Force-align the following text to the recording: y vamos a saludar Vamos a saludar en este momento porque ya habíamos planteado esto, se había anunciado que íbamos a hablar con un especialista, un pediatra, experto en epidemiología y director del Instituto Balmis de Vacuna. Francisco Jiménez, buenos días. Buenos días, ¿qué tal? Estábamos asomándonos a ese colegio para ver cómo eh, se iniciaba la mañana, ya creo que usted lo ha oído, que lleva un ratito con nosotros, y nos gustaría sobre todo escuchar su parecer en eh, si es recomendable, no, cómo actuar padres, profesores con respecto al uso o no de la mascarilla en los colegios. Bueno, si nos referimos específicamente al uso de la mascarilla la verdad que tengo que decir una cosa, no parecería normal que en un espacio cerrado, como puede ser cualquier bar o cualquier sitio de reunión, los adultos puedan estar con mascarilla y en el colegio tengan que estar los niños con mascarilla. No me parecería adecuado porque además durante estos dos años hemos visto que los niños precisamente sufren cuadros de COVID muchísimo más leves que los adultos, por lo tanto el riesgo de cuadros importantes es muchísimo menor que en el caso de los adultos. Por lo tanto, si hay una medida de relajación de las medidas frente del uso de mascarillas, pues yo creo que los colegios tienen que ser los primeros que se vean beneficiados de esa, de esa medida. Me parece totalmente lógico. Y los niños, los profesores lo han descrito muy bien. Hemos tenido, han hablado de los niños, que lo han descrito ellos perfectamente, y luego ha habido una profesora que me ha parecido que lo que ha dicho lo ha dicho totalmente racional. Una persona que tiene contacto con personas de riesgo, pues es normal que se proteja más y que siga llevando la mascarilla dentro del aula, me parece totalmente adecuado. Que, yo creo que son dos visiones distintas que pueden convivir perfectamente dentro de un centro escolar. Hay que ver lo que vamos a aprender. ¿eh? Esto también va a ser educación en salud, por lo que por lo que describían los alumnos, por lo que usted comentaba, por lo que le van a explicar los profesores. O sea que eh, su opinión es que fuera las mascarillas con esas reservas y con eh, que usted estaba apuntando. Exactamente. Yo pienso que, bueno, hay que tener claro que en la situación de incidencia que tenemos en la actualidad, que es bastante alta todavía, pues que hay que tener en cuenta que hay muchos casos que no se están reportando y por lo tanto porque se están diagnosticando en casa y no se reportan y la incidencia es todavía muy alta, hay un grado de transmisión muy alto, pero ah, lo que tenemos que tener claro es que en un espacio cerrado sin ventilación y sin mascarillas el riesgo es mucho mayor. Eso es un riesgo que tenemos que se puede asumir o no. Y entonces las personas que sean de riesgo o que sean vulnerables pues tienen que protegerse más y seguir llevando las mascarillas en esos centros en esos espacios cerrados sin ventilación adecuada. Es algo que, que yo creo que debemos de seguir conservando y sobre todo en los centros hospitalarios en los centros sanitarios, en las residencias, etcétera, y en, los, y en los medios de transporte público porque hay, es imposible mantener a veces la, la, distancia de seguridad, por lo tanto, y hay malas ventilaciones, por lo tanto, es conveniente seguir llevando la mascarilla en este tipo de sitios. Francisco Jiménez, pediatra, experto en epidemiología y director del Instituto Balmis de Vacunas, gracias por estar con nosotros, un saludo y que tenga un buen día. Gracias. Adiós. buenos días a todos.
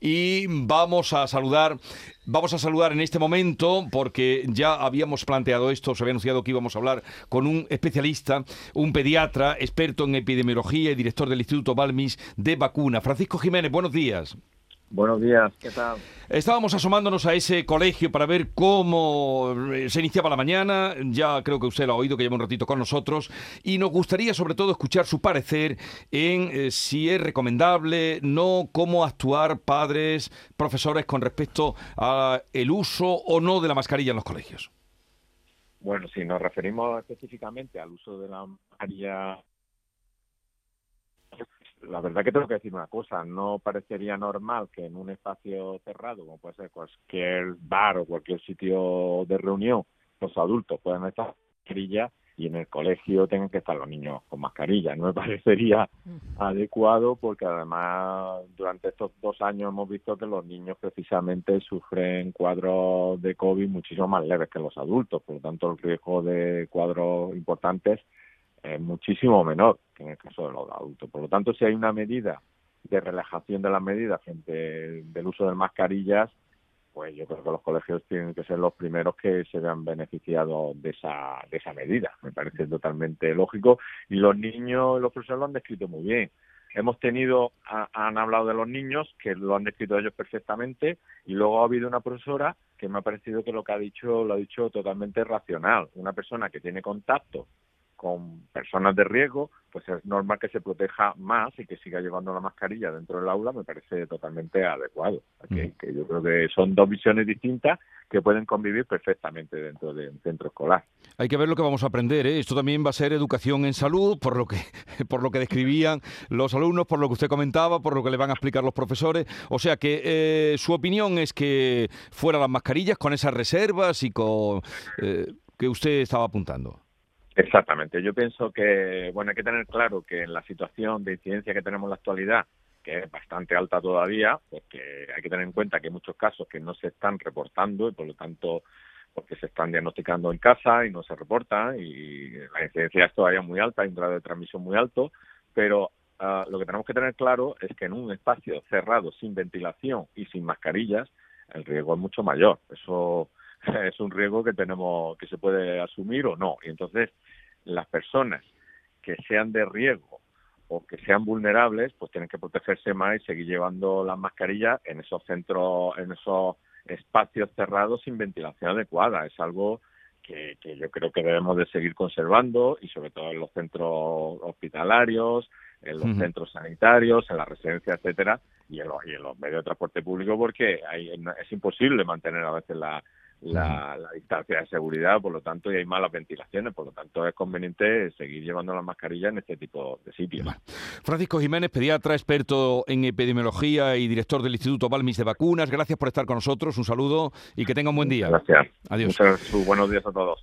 y 0.00 0.46
vamos 0.48 1.12
a 1.12 1.26
saludar 1.26 1.78
Vamos 2.26 2.54
a 2.54 2.58
saludar 2.58 2.92
en 2.92 3.02
este 3.02 3.18
momento 3.18 3.86
porque 3.92 4.46
ya 4.48 4.72
habíamos 4.76 5.26
planteado 5.26 5.70
esto, 5.70 5.94
se 5.94 6.02
había 6.02 6.12
anunciado 6.12 6.42
que 6.42 6.52
íbamos 6.52 6.74
a 6.74 6.78
hablar 6.78 7.02
con 7.28 7.46
un 7.46 7.66
especialista, 7.68 8.46
un 8.72 8.94
pediatra, 8.94 9.58
experto 9.60 10.04
en 10.04 10.14
epidemiología 10.14 10.90
y 10.90 10.94
director 10.94 11.28
del 11.28 11.40
Instituto 11.40 11.74
Balmis 11.74 12.18
de 12.36 12.56
Vacuna. 12.56 13.02
Francisco 13.02 13.36
Jiménez, 13.36 13.70
buenos 13.70 13.92
días. 13.92 14.38
Buenos 14.90 15.20
días, 15.20 15.52
¿qué 15.58 15.70
tal? 15.70 15.98
Estábamos 16.28 16.72
asomándonos 16.72 17.26
a 17.26 17.34
ese 17.34 17.66
colegio 17.66 18.12
para 18.12 18.26
ver 18.26 18.54
cómo 18.54 19.54
eh, 19.72 19.90
se 19.90 20.00
iniciaba 20.00 20.30
la 20.30 20.36
mañana, 20.36 20.94
ya 21.06 21.42
creo 21.42 21.58
que 21.58 21.66
usted 21.66 21.86
lo 21.86 21.94
ha 21.94 21.96
oído, 21.96 22.16
que 22.16 22.22
lleva 22.22 22.36
un 22.36 22.40
ratito 22.40 22.64
con 22.64 22.78
nosotros, 22.78 23.30
y 23.62 23.78
nos 23.78 23.90
gustaría 23.90 24.34
sobre 24.34 24.54
todo 24.54 24.70
escuchar 24.70 25.04
su 25.06 25.20
parecer 25.20 25.78
en 26.10 26.48
eh, 26.52 26.70
si 26.70 27.10
es 27.10 27.20
recomendable, 27.20 28.20
no, 28.22 28.68
cómo 28.72 29.04
actuar 29.04 29.58
padres, 29.58 30.30
profesores 30.56 31.06
con 31.06 31.20
respecto 31.20 31.74
al 31.96 32.70
uso 32.70 33.06
o 33.06 33.40
no 33.40 33.60
de 33.60 33.68
la 33.68 33.74
mascarilla 33.74 34.10
en 34.10 34.16
los 34.16 34.24
colegios. 34.24 34.70
Bueno, 35.80 36.08
si 36.08 36.24
nos 36.24 36.40
referimos 36.40 36.98
específicamente 37.00 37.78
al 37.78 37.90
uso 37.90 38.18
de 38.18 38.28
la 38.28 38.46
mascarilla 38.46 39.38
la 41.88 42.00
verdad 42.00 42.24
que 42.24 42.32
tengo 42.32 42.48
que 42.48 42.54
decir 42.54 42.74
una 42.74 42.86
cosa, 42.86 43.24
no 43.24 43.58
parecería 43.58 44.16
normal 44.16 44.68
que 44.72 44.86
en 44.86 44.96
un 44.96 45.10
espacio 45.10 45.80
cerrado, 45.84 46.24
como 46.24 46.38
puede 46.38 46.54
ser 46.54 46.70
cualquier 46.70 47.54
bar 47.58 47.98
o 47.98 48.04
cualquier 48.04 48.40
sitio 48.42 49.24
de 49.26 49.38
reunión, 49.38 49.84
los 50.20 50.36
adultos 50.36 50.80
puedan 50.82 51.06
estar 51.06 51.26
con 51.26 51.36
mascarilla 51.58 52.10
y 52.36 52.46
en 52.46 52.56
el 52.56 52.66
colegio 52.66 53.28
tengan 53.28 53.48
que 53.48 53.58
estar 53.58 53.76
los 53.76 53.88
niños 53.88 54.22
con 54.28 54.40
mascarilla. 54.40 54.96
No 54.96 55.06
me 55.06 55.12
parecería 55.14 55.88
adecuado 56.38 57.16
porque 57.16 57.46
además 57.46 58.42
durante 58.56 58.88
estos 58.88 59.12
dos 59.20 59.40
años 59.40 59.70
hemos 59.70 59.88
visto 59.88 60.16
que 60.16 60.26
los 60.26 60.44
niños 60.44 60.76
precisamente 60.80 61.60
sufren 61.60 62.32
cuadros 62.32 63.22
de 63.22 63.34
COVID 63.34 63.68
muchísimo 63.68 64.08
más 64.08 64.26
leves 64.26 64.50
que 64.50 64.58
los 64.58 64.76
adultos, 64.76 65.22
por 65.22 65.36
lo 65.36 65.40
tanto 65.40 65.70
el 65.70 65.78
riesgo 65.78 66.22
de 66.22 66.66
cuadros 66.68 67.36
importantes 67.36 68.00
es 68.62 68.80
muchísimo 68.80 69.44
menor 69.44 69.78
que 69.94 70.02
en 70.02 70.10
el 70.10 70.18
caso 70.18 70.46
de 70.46 70.52
los 70.52 70.70
adultos. 70.70 71.10
Por 71.10 71.22
lo 71.22 71.28
tanto, 71.28 71.52
si 71.54 71.64
hay 71.64 71.74
una 71.74 71.92
medida 71.92 72.42
de 72.82 73.00
relajación 73.00 73.62
de 73.62 73.70
las 73.70 73.82
medidas 73.82 74.22
frente 74.22 75.02
del 75.02 75.26
uso 75.26 75.48
de 75.48 75.54
mascarillas, 75.54 76.30
pues 76.92 77.14
yo 77.16 77.26
creo 77.26 77.42
que 77.42 77.50
los 77.50 77.62
colegios 77.62 78.04
tienen 78.08 78.34
que 78.34 78.44
ser 78.44 78.58
los 78.58 78.72
primeros 78.74 79.16
que 79.16 79.44
se 79.50 79.58
vean 79.58 79.84
beneficiados 79.84 80.80
de 80.80 80.90
esa, 80.90 81.40
de 81.50 81.56
esa 81.56 81.72
medida. 81.72 82.12
Me 82.22 82.30
parece 82.30 82.66
totalmente 82.68 83.34
lógico. 83.34 83.80
Y 84.08 84.14
los 84.14 84.36
niños, 84.36 85.00
los 85.00 85.12
profesores 85.12 85.40
lo 85.40 85.46
han 85.46 85.52
descrito 85.52 85.88
muy 85.88 86.04
bien. 86.04 86.30
Hemos 86.72 86.98
tenido, 86.98 87.52
han 87.64 88.18
hablado 88.18 88.46
de 88.46 88.54
los 88.54 88.66
niños, 88.66 89.14
que 89.20 89.34
lo 89.34 89.54
han 89.54 89.62
descrito 89.62 89.96
ellos 89.96 90.12
perfectamente, 90.12 90.98
y 91.24 91.34
luego 91.34 91.62
ha 91.62 91.66
habido 91.66 91.86
una 91.86 92.00
profesora 92.00 92.56
que 92.76 92.88
me 92.88 92.98
ha 92.98 93.02
parecido 93.02 93.44
que 93.44 93.52
lo 93.52 93.62
que 93.62 93.72
ha 93.72 93.78
dicho 93.78 94.24
lo 94.24 94.34
ha 94.34 94.36
dicho 94.36 94.70
totalmente 94.70 95.22
racional. 95.22 95.88
Una 95.94 96.12
persona 96.12 96.50
que 96.50 96.60
tiene 96.60 96.82
contacto 96.82 97.46
con 97.96 98.46
personas 98.52 98.94
de 98.96 99.04
riesgo, 99.04 99.50
pues 99.70 99.88
es 99.88 100.04
normal 100.04 100.38
que 100.38 100.48
se 100.48 100.60
proteja 100.60 101.14
más 101.16 101.52
y 101.58 101.66
que 101.66 101.76
siga 101.78 102.00
llevando 102.00 102.32
la 102.32 102.40
mascarilla 102.40 102.92
dentro 102.92 103.18
del 103.18 103.28
aula, 103.28 103.52
me 103.52 103.64
parece 103.64 104.06
totalmente 104.06 104.64
adecuado. 104.64 105.22
Que, 105.48 105.74
yo 105.92 106.06
creo 106.06 106.22
que 106.22 106.48
son 106.54 106.74
dos 106.74 106.88
visiones 106.88 107.26
distintas 107.26 107.80
que 108.08 108.22
pueden 108.22 108.44
convivir 108.44 108.84
perfectamente 108.84 109.56
dentro 109.56 109.92
de 109.92 110.10
un 110.10 110.20
centro 110.20 110.48
escolar. 110.48 110.84
Hay 111.18 111.26
que 111.28 111.36
ver 111.36 111.48
lo 111.48 111.56
que 111.56 111.62
vamos 111.62 111.82
a 111.82 111.88
aprender. 111.88 112.26
¿eh? 112.26 112.38
Esto 112.38 112.54
también 112.54 112.84
va 112.84 112.90
a 112.90 112.92
ser 112.92 113.12
educación 113.12 113.64
en 113.64 113.74
salud, 113.74 114.18
por 114.20 114.36
lo 114.36 114.46
que 114.46 114.56
por 115.08 115.22
lo 115.22 115.30
que 115.30 115.40
describían 115.40 116.00
los 116.28 116.54
alumnos, 116.54 116.86
por 116.86 117.00
lo 117.00 117.08
que 117.08 117.14
usted 117.14 117.28
comentaba, 117.28 117.80
por 117.80 117.94
lo 117.94 118.04
que 118.04 118.10
le 118.10 118.16
van 118.16 118.30
a 118.30 118.34
explicar 118.34 118.62
los 118.62 118.74
profesores. 118.74 119.26
O 119.50 119.58
sea 119.58 119.76
que 119.76 120.02
eh, 120.04 120.54
su 120.58 120.72
opinión 120.72 121.18
es 121.18 121.32
que 121.32 121.88
fuera 122.10 122.38
las 122.38 122.48
mascarillas 122.48 122.98
con 122.98 123.12
esas 123.12 123.34
reservas 123.34 124.02
y 124.02 124.12
con 124.12 124.60
eh, 125.02 125.26
que 125.58 125.68
usted 125.68 126.00
estaba 126.00 126.24
apuntando. 126.24 126.83
Exactamente. 127.36 128.00
Yo 128.02 128.14
pienso 128.14 128.52
que, 128.52 129.10
bueno, 129.12 129.30
hay 129.30 129.34
que 129.34 129.42
tener 129.42 129.66
claro 129.66 130.02
que 130.02 130.22
en 130.22 130.32
la 130.32 130.42
situación 130.42 131.02
de 131.02 131.14
incidencia 131.14 131.52
que 131.52 131.62
tenemos 131.62 131.86
en 131.86 131.90
la 131.90 131.96
actualidad, 131.96 132.46
que 132.82 132.98
es 132.98 133.10
bastante 133.10 133.56
alta 133.56 133.80
todavía, 133.80 134.38
pues 134.50 134.62
que 134.70 135.08
hay 135.14 135.22
que 135.22 135.30
tener 135.30 135.44
en 135.44 135.52
cuenta 135.52 135.80
que 135.80 135.88
hay 135.88 135.92
muchos 135.92 136.16
casos 136.16 136.46
que 136.48 136.60
no 136.60 136.74
se 136.74 136.88
están 136.88 137.18
reportando 137.18 137.88
y 137.88 137.92
por 137.92 138.06
lo 138.06 138.14
tanto 138.14 138.62
porque 139.12 139.36
se 139.36 139.46
están 139.46 139.70
diagnosticando 139.70 140.32
en 140.32 140.38
casa 140.38 140.84
y 140.84 140.90
no 140.90 141.02
se 141.02 141.14
reportan 141.14 141.78
y 141.78 142.30
la 142.30 142.64
incidencia 142.64 143.06
es 143.06 143.14
todavía 143.14 143.42
muy 143.42 143.58
alta, 143.60 143.82
hay 143.82 143.88
un 143.88 143.94
grado 143.94 144.12
de 144.12 144.20
transmisión 144.20 144.62
muy 144.62 144.76
alto, 144.76 145.12
pero 145.54 145.90
ah, 146.18 146.44
lo 146.50 146.58
que 146.58 146.66
tenemos 146.66 146.86
que 146.86 146.94
tener 146.94 147.14
claro 147.14 147.54
es 147.60 147.74
que 147.76 147.86
en 147.86 147.92
un 147.92 148.12
espacio 148.12 148.62
cerrado 148.68 149.12
sin 149.12 149.34
ventilación 149.34 150.06
y 150.14 150.26
sin 150.26 150.44
mascarillas 150.44 151.08
el 151.52 151.64
riesgo 151.64 151.94
es 151.94 152.00
mucho 152.00 152.22
mayor. 152.22 152.58
Eso 152.70 153.30
es 153.84 153.98
un 154.00 154.10
riesgo 154.10 154.44
que 154.44 154.52
tenemos 154.52 155.16
que 155.18 155.26
se 155.26 155.38
puede 155.38 155.80
asumir 155.80 156.26
o 156.26 156.36
no. 156.36 156.56
Y 156.62 156.70
entonces 156.70 157.10
las 157.64 157.86
personas 157.86 158.42
que 159.02 159.16
sean 159.28 159.52
de 159.52 159.64
riesgo 159.64 160.20
o 160.68 160.86
que 160.86 160.96
sean 160.98 161.24
vulnerables 161.24 161.92
pues 161.98 162.10
tienen 162.10 162.28
que 162.28 162.38
protegerse 162.38 162.94
más 162.94 163.20
y 163.20 163.24
seguir 163.24 163.46
llevando 163.46 164.04
las 164.04 164.18
mascarillas 164.18 164.80
en 164.84 165.00
esos 165.00 165.22
centros 165.24 165.96
en 165.98 166.12
esos 166.12 166.56
espacios 166.86 167.50
cerrados 167.54 168.02
sin 168.02 168.18
ventilación 168.18 168.72
adecuada. 168.72 169.26
Es 169.26 169.38
algo 169.40 169.80
que, 170.22 170.56
que 170.60 170.76
yo 170.76 170.90
creo 170.90 171.12
que 171.12 171.22
debemos 171.22 171.56
de 171.56 171.66
seguir 171.66 171.94
conservando 171.94 172.78
y 172.80 172.88
sobre 172.88 173.10
todo 173.10 173.30
en 173.30 173.40
los 173.40 173.50
centros 173.52 174.38
hospitalarios 174.42 175.48
en 175.84 175.98
los 175.98 176.16
centros 176.16 176.50
sanitarios, 176.52 177.28
en 177.30 177.36
las 177.36 177.48
residencias, 177.48 177.98
etcétera, 177.98 178.40
y 178.68 178.80
en, 178.80 178.88
los, 178.88 179.04
y 179.06 179.10
en 179.10 179.22
los 179.22 179.38
medios 179.38 179.60
de 179.60 179.64
transporte 179.64 180.02
público 180.02 180.36
porque 180.38 180.80
hay, 180.88 181.10
es 181.10 181.52
imposible 181.52 182.04
mantener 182.04 182.42
a 182.44 182.52
veces 182.52 182.76
la, 182.76 183.02
la, 183.44 183.98
distancia 184.14 184.60
de 184.60 184.66
seguridad, 184.66 185.20
por 185.20 185.32
lo 185.32 185.40
tanto, 185.40 185.72
y 185.72 185.76
hay 185.76 185.84
malas 185.84 186.10
ventilaciones, 186.10 186.74
por 186.74 186.86
lo 186.86 186.92
tanto, 186.92 187.26
es 187.26 187.34
conveniente 187.34 188.10
seguir 188.12 188.42
llevando 188.42 188.74
la 188.74 188.82
mascarilla 188.82 189.28
en 189.28 189.38
este 189.38 189.56
tipo 189.56 190.00
de 190.04 190.12
sitios. 190.12 190.46
Francisco 191.02 191.40
Jiménez, 191.40 191.70
pediatra, 191.70 192.14
experto 192.14 192.84
en 192.86 193.04
epidemiología 193.04 193.96
y 193.96 194.08
director 194.08 194.42
del 194.42 194.52
Instituto 194.52 194.88
Balmis 194.88 195.16
de 195.16 195.24
Vacunas, 195.24 195.70
gracias 195.70 195.98
por 195.98 196.08
estar 196.08 196.26
con 196.26 196.36
nosotros, 196.36 196.78
un 196.78 196.84
saludo 196.84 197.32
y 197.56 197.64
que 197.64 197.74
tenga 197.74 197.90
un 197.90 197.96
buen 197.96 198.08
día. 198.08 198.28
Gracias. 198.28 198.68
Adiós. 198.88 199.16
buenos 199.66 199.90
días 199.90 200.06
a 200.06 200.12
todos. 200.12 200.40